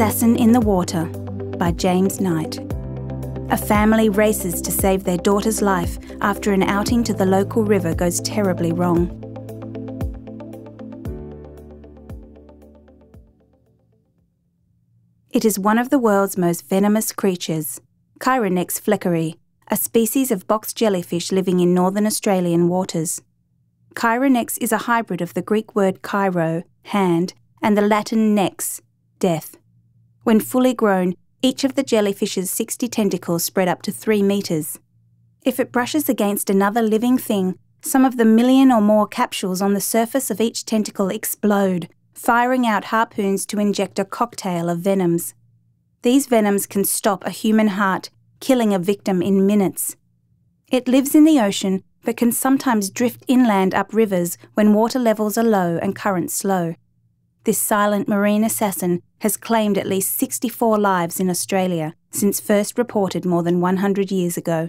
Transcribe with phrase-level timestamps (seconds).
[0.00, 1.04] Assassin in the Water
[1.58, 2.56] by James Knight.
[3.50, 7.94] A family races to save their daughter's life after an outing to the local river
[7.94, 9.10] goes terribly wrong.
[15.28, 17.78] It is one of the world's most venomous creatures,
[18.20, 19.34] Chironex fleckeri,
[19.68, 23.20] a species of box jellyfish living in northern Australian waters.
[23.96, 28.80] Chironex is a hybrid of the Greek word chiro, hand, and the Latin nex,
[29.18, 29.58] death.
[30.30, 34.78] When fully grown, each of the jellyfish's 60 tentacles spread up to 3 metres.
[35.44, 39.74] If it brushes against another living thing, some of the million or more capsules on
[39.74, 45.34] the surface of each tentacle explode, firing out harpoons to inject a cocktail of venoms.
[46.02, 49.96] These venoms can stop a human heart, killing a victim in minutes.
[50.70, 55.36] It lives in the ocean but can sometimes drift inland up rivers when water levels
[55.36, 56.76] are low and currents slow.
[57.44, 63.24] This silent marine assassin has claimed at least 64 lives in Australia since first reported
[63.24, 64.68] more than 100 years ago.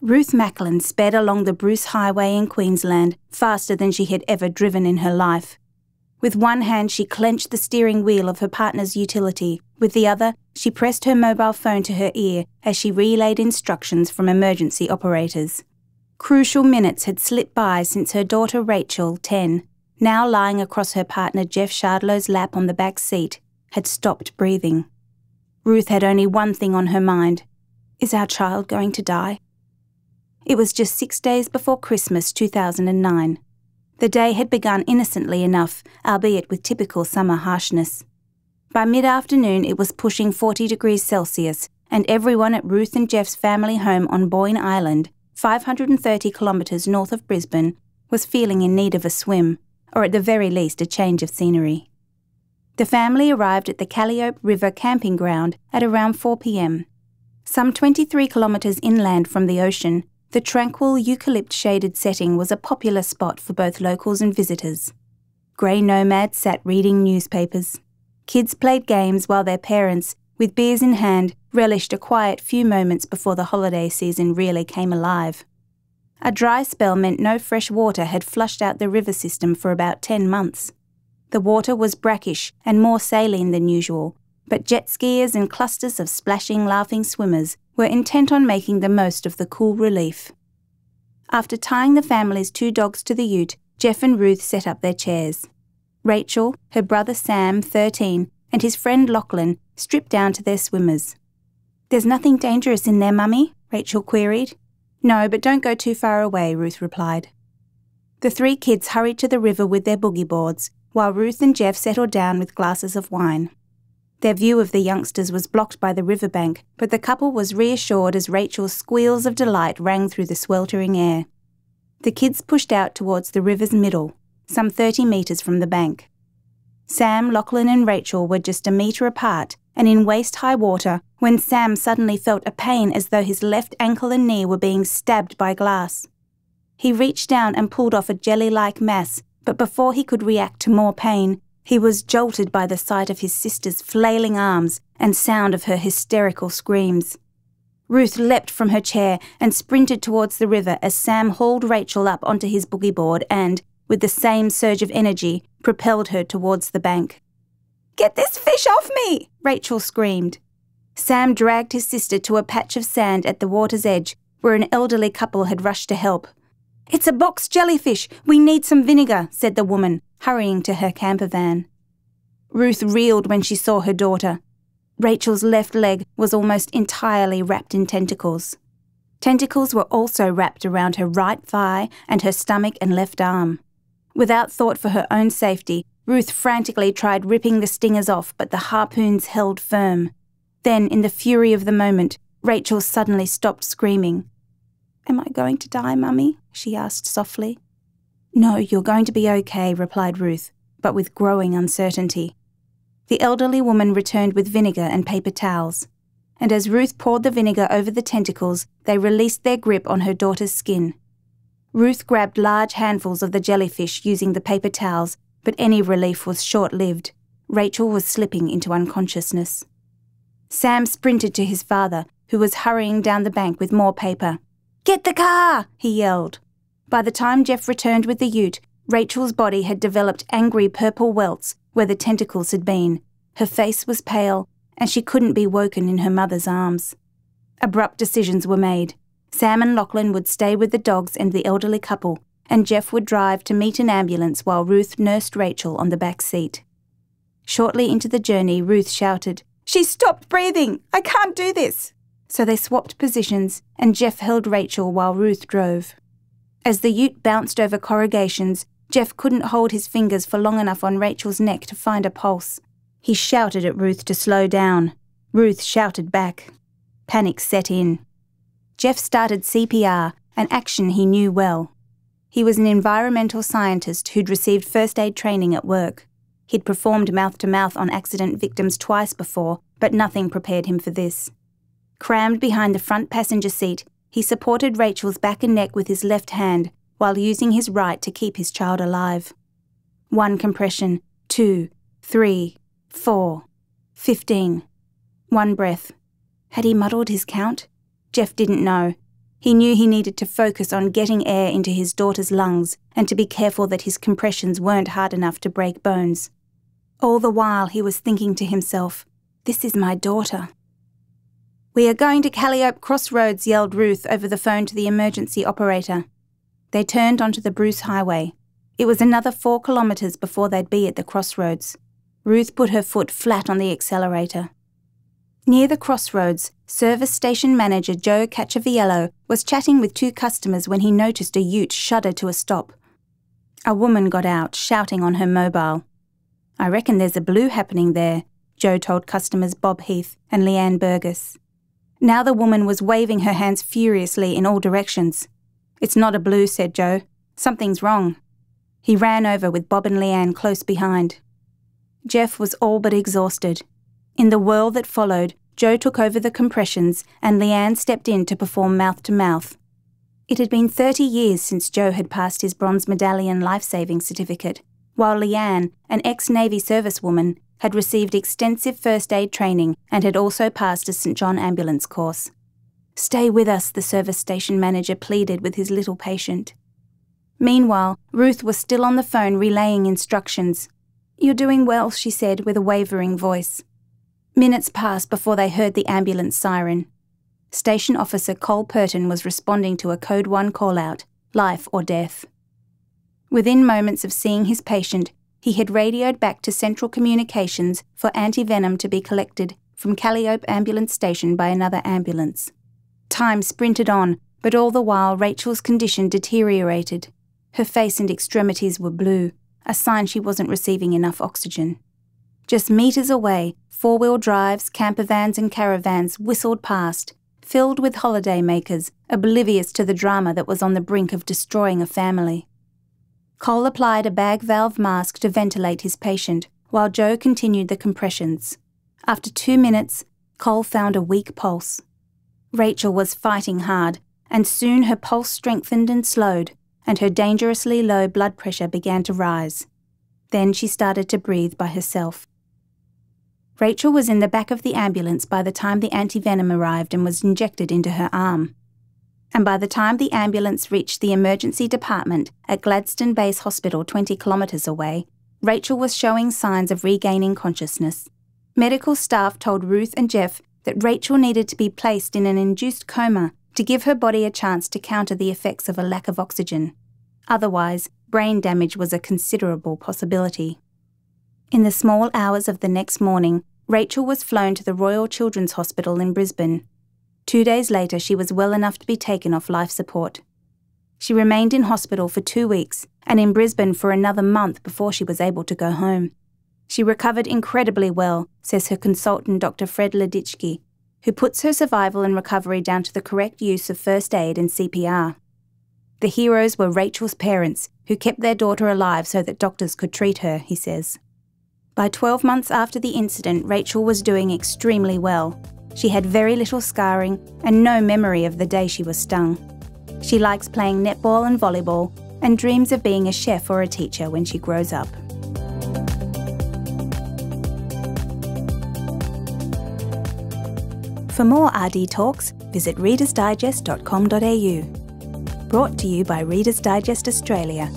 [0.00, 4.86] Ruth Macklin sped along the Bruce Highway in Queensland faster than she had ever driven
[4.86, 5.58] in her life.
[6.20, 9.60] With one hand, she clenched the steering wheel of her partner's utility.
[9.78, 14.10] With the other, she pressed her mobile phone to her ear as she relayed instructions
[14.10, 15.62] from emergency operators.
[16.18, 19.62] Crucial minutes had slipped by since her daughter Rachel, 10,
[20.02, 24.84] now lying across her partner Jeff Shardlow's lap on the back seat, had stopped breathing.
[25.62, 27.44] Ruth had only one thing on her mind
[28.00, 29.38] Is our child going to die?
[30.44, 33.38] It was just six days before Christmas 2009.
[33.98, 38.02] The day had begun innocently enough, albeit with typical summer harshness.
[38.72, 43.36] By mid afternoon, it was pushing 40 degrees Celsius, and everyone at Ruth and Jeff's
[43.36, 47.76] family home on Boyne Island, 530 kilometres north of Brisbane,
[48.10, 49.60] was feeling in need of a swim,
[49.92, 51.90] or at the very least a change of scenery.
[52.76, 56.86] The family arrived at the Calliope River camping ground at around 4 pm.
[57.44, 63.02] Some 23 kilometres inland from the ocean, the tranquil eucalypt shaded setting was a popular
[63.02, 64.92] spot for both locals and visitors.
[65.56, 67.78] Grey nomads sat reading newspapers.
[68.26, 73.04] Kids played games while their parents, with beers in hand, relished a quiet few moments
[73.04, 75.44] before the holiday season really came alive.
[76.24, 80.02] A dry spell meant no fresh water had flushed out the river system for about
[80.02, 80.72] 10 months.
[81.30, 84.16] The water was brackish and more saline than usual,
[84.46, 89.26] but jet skiers and clusters of splashing, laughing swimmers were intent on making the most
[89.26, 90.30] of the cool relief.
[91.32, 94.94] After tying the family's two dogs to the ute, Jeff and Ruth set up their
[94.94, 95.48] chairs.
[96.04, 101.16] Rachel, her brother Sam, 13, and his friend Lachlan stripped down to their swimmers.
[101.88, 103.54] There's nothing dangerous in there, Mummy?
[103.72, 104.56] Rachel queried.
[105.02, 107.28] No, but don't go too far away, Ruth replied.
[108.20, 111.76] The three kids hurried to the river with their boogie boards, while Ruth and Jeff
[111.76, 113.50] settled down with glasses of wine.
[114.20, 118.14] Their view of the youngsters was blocked by the riverbank, but the couple was reassured
[118.14, 121.24] as Rachel's squeals of delight rang through the sweltering air.
[122.02, 126.08] The kids pushed out towards the river's middle, some 30 metres from the bank.
[126.86, 131.38] Sam, Lachlan, and Rachel were just a metre apart and in waist high water when
[131.38, 135.38] Sam suddenly felt a pain as though his left ankle and knee were being stabbed
[135.38, 136.08] by glass.
[136.76, 140.58] He reached down and pulled off a jelly like mass, but before he could react
[140.62, 145.14] to more pain, he was jolted by the sight of his sister's flailing arms and
[145.14, 147.16] sound of her hysterical screams.
[147.86, 152.18] Ruth leapt from her chair and sprinted towards the river as Sam hauled Rachel up
[152.24, 156.80] onto his boogie board and, with the same surge of energy, propelled her towards the
[156.80, 157.22] bank.
[157.94, 159.30] Get this fish off me!
[159.44, 160.38] Rachel screamed.
[160.94, 164.68] Sam dragged his sister to a patch of sand at the water's edge where an
[164.72, 166.28] elderly couple had rushed to help.
[166.90, 168.08] It's a box jellyfish.
[168.26, 171.66] We need some vinegar, said the woman, hurrying to her camper van.
[172.50, 174.40] Ruth reeled when she saw her daughter.
[174.98, 178.56] Rachel's left leg was almost entirely wrapped in tentacles.
[179.20, 183.60] Tentacles were also wrapped around her right thigh and her stomach and left arm.
[184.14, 188.68] Without thought for her own safety, Ruth frantically tried ripping the stingers off, but the
[188.68, 190.10] harpoons held firm.
[190.62, 194.28] Then, in the fury of the moment, Rachel suddenly stopped screaming.
[195.08, 196.38] Am I going to die, Mummy?
[196.52, 197.58] she asked softly.
[198.34, 202.36] No, you're going to be okay, replied Ruth, but with growing uncertainty.
[203.08, 205.88] The elderly woman returned with vinegar and paper towels,
[206.40, 210.14] and as Ruth poured the vinegar over the tentacles, they released their grip on her
[210.14, 210.94] daughter's skin.
[211.72, 216.44] Ruth grabbed large handfuls of the jellyfish using the paper towels, but any relief was
[216.44, 217.12] short lived.
[217.48, 219.64] Rachel was slipping into unconsciousness.
[220.52, 224.38] Sam sprinted to his father, who was hurrying down the bank with more paper.
[224.84, 225.66] Get the car!
[225.78, 226.40] he yelled.
[226.86, 231.56] By the time Jeff returned with the ute, Rachel's body had developed angry purple welts
[231.72, 233.00] where the tentacles had been,
[233.36, 234.46] Her face was pale,
[234.76, 236.94] and she couldn't be woken in her mother's arms.
[237.62, 238.94] Abrupt decisions were made.
[239.30, 242.18] Sam and Lachlan would stay with the dogs and the elderly couple,
[242.50, 246.20] and Jeff would drive to meet an ambulance while Ruth nursed Rachel on the back
[246.20, 246.62] seat.
[247.46, 250.80] Shortly into the journey, Ruth shouted, She stopped breathing!
[250.92, 251.94] I can't do this!
[252.28, 255.94] So they swapped positions, and Jeff held Rachel while Ruth drove.
[256.62, 260.98] As the ute bounced over corrugations, Jeff couldn't hold his fingers for long enough on
[260.98, 262.60] Rachel's neck to find a pulse.
[263.00, 264.92] He shouted at Ruth to slow down.
[265.32, 266.52] Ruth shouted back.
[267.06, 267.98] Panic set in.
[268.76, 271.72] Jeff started CPR, an action he knew well.
[272.28, 276.06] He was an environmental scientist who'd received first aid training at work.
[276.52, 280.90] He'd performed mouth to mouth on accident victims twice before, but nothing prepared him for
[280.90, 281.30] this.
[281.98, 286.28] Crammed behind the front passenger seat, he supported Rachel's back and neck with his left
[286.28, 289.32] hand while using his right to keep his child alive.
[290.10, 291.70] One compression, two,
[292.02, 292.58] three,
[292.90, 293.44] four,
[293.94, 294.62] fifteen.
[295.30, 295.92] One breath.
[296.50, 297.66] Had he muddled his count?
[298.12, 298.92] Jeff didn't know.
[299.40, 303.14] He knew he needed to focus on getting air into his daughter's lungs and to
[303.14, 306.28] be careful that his compressions weren't hard enough to break bones.
[307.02, 309.04] All the while, he was thinking to himself,
[309.42, 310.50] This is my daughter.
[311.74, 316.04] We are going to Calliope Crossroads, yelled Ruth over the phone to the emergency operator.
[316.70, 318.34] They turned onto the Bruce Highway.
[318.78, 321.76] It was another four kilometres before they'd be at the crossroads.
[322.22, 324.50] Ruth put her foot flat on the accelerator.
[325.44, 330.92] Near the crossroads, service station manager Joe Cacciaviello was chatting with two customers when he
[330.92, 332.72] noticed a ute shudder to a stop.
[333.66, 335.84] A woman got out, shouting on her mobile.
[336.62, 338.22] I reckon there's a blue happening there,
[338.56, 341.36] Joe told customers Bob Heath and Leanne Burgess.
[342.00, 345.26] Now the woman was waving her hands furiously in all directions.
[345.80, 347.00] It's not a blue, said Joe.
[347.34, 348.14] Something's wrong.
[348.80, 351.18] He ran over with Bob and Leanne close behind.
[352.06, 353.62] Jeff was all but exhausted.
[354.16, 358.36] In the whirl that followed, Joe took over the compressions and Leanne stepped in to
[358.36, 359.58] perform mouth to mouth.
[360.28, 364.62] It had been 30 years since Joe had passed his Bronze Medallion life saving certificate,
[364.94, 370.50] while Leanne, an ex Navy servicewoman, had received extensive first aid training and had also
[370.50, 372.30] passed a St John ambulance course.
[372.96, 376.54] Stay with us, the service station manager pleaded with his little patient.
[377.38, 380.68] Meanwhile, Ruth was still on the phone relaying instructions.
[381.18, 383.62] You're doing well, she said with a wavering voice.
[384.34, 386.86] Minutes passed before they heard the ambulance siren.
[387.50, 391.04] Station officer Cole Purton was responding to a Code 1 call out
[391.34, 392.24] life or death.
[393.32, 398.76] Within moments of seeing his patient, he had radioed back to Central Communications for anti-venom
[398.76, 402.52] to be collected from Calliope Ambulance Station by another ambulance.
[403.08, 407.08] Time sprinted on, but all the while Rachel's condition deteriorated.
[407.52, 409.32] Her face and extremities were blue,
[409.64, 411.78] a sign she wasn't receiving enough oxygen.
[412.46, 418.90] Just metres away, four wheel drives, camper vans, and caravans whistled past, filled with holidaymakers,
[419.08, 422.46] oblivious to the drama that was on the brink of destroying a family.
[423.42, 428.56] Cole applied a bag valve mask to ventilate his patient, while Joe continued the compressions.
[429.04, 430.04] After two minutes,
[430.38, 431.80] Cole found a weak pulse.
[432.52, 433.98] Rachel was fighting hard,
[434.30, 436.52] and soon her pulse strengthened and slowed,
[436.86, 439.66] and her dangerously low blood pressure began to rise.
[440.30, 442.28] Then she started to breathe by herself.
[443.58, 447.04] Rachel was in the back of the ambulance by the time the antivenom arrived and
[447.04, 448.54] was injected into her arm.
[449.34, 454.16] And by the time the ambulance reached the emergency department at Gladstone Base Hospital 20
[454.16, 455.06] kilometres away,
[455.40, 458.08] Rachel was showing signs of regaining consciousness.
[458.54, 462.86] Medical staff told Ruth and Jeff that Rachel needed to be placed in an induced
[462.86, 466.18] coma to give her body a chance to counter the effects of a lack of
[466.18, 466.74] oxygen.
[467.28, 470.58] Otherwise, brain damage was a considerable possibility.
[471.50, 475.52] In the small hours of the next morning, Rachel was flown to the Royal Children's
[475.52, 476.66] Hospital in Brisbane.
[477.32, 480.20] Two days later, she was well enough to be taken off life support.
[480.98, 485.02] She remained in hospital for two weeks and in Brisbane for another month before she
[485.02, 486.10] was able to go home.
[486.68, 489.66] She recovered incredibly well, says her consultant Dr.
[489.66, 490.60] Fred Leditschke,
[491.04, 494.50] who puts her survival and recovery down to the correct use of first aid and
[494.50, 495.16] CPR.
[496.00, 500.18] The heroes were Rachel's parents, who kept their daughter alive so that doctors could treat
[500.18, 500.98] her, he says.
[501.74, 505.42] By 12 months after the incident, Rachel was doing extremely well.
[505.74, 509.38] She had very little scarring and no memory of the day she was stung.
[510.02, 511.92] She likes playing netball and volleyball
[512.22, 514.88] and dreams of being a chef or a teacher when she grows up.
[521.12, 525.48] For more RD talks, visit readersdigest.com.au.
[525.48, 527.70] Brought to you by Reader's Digest Australia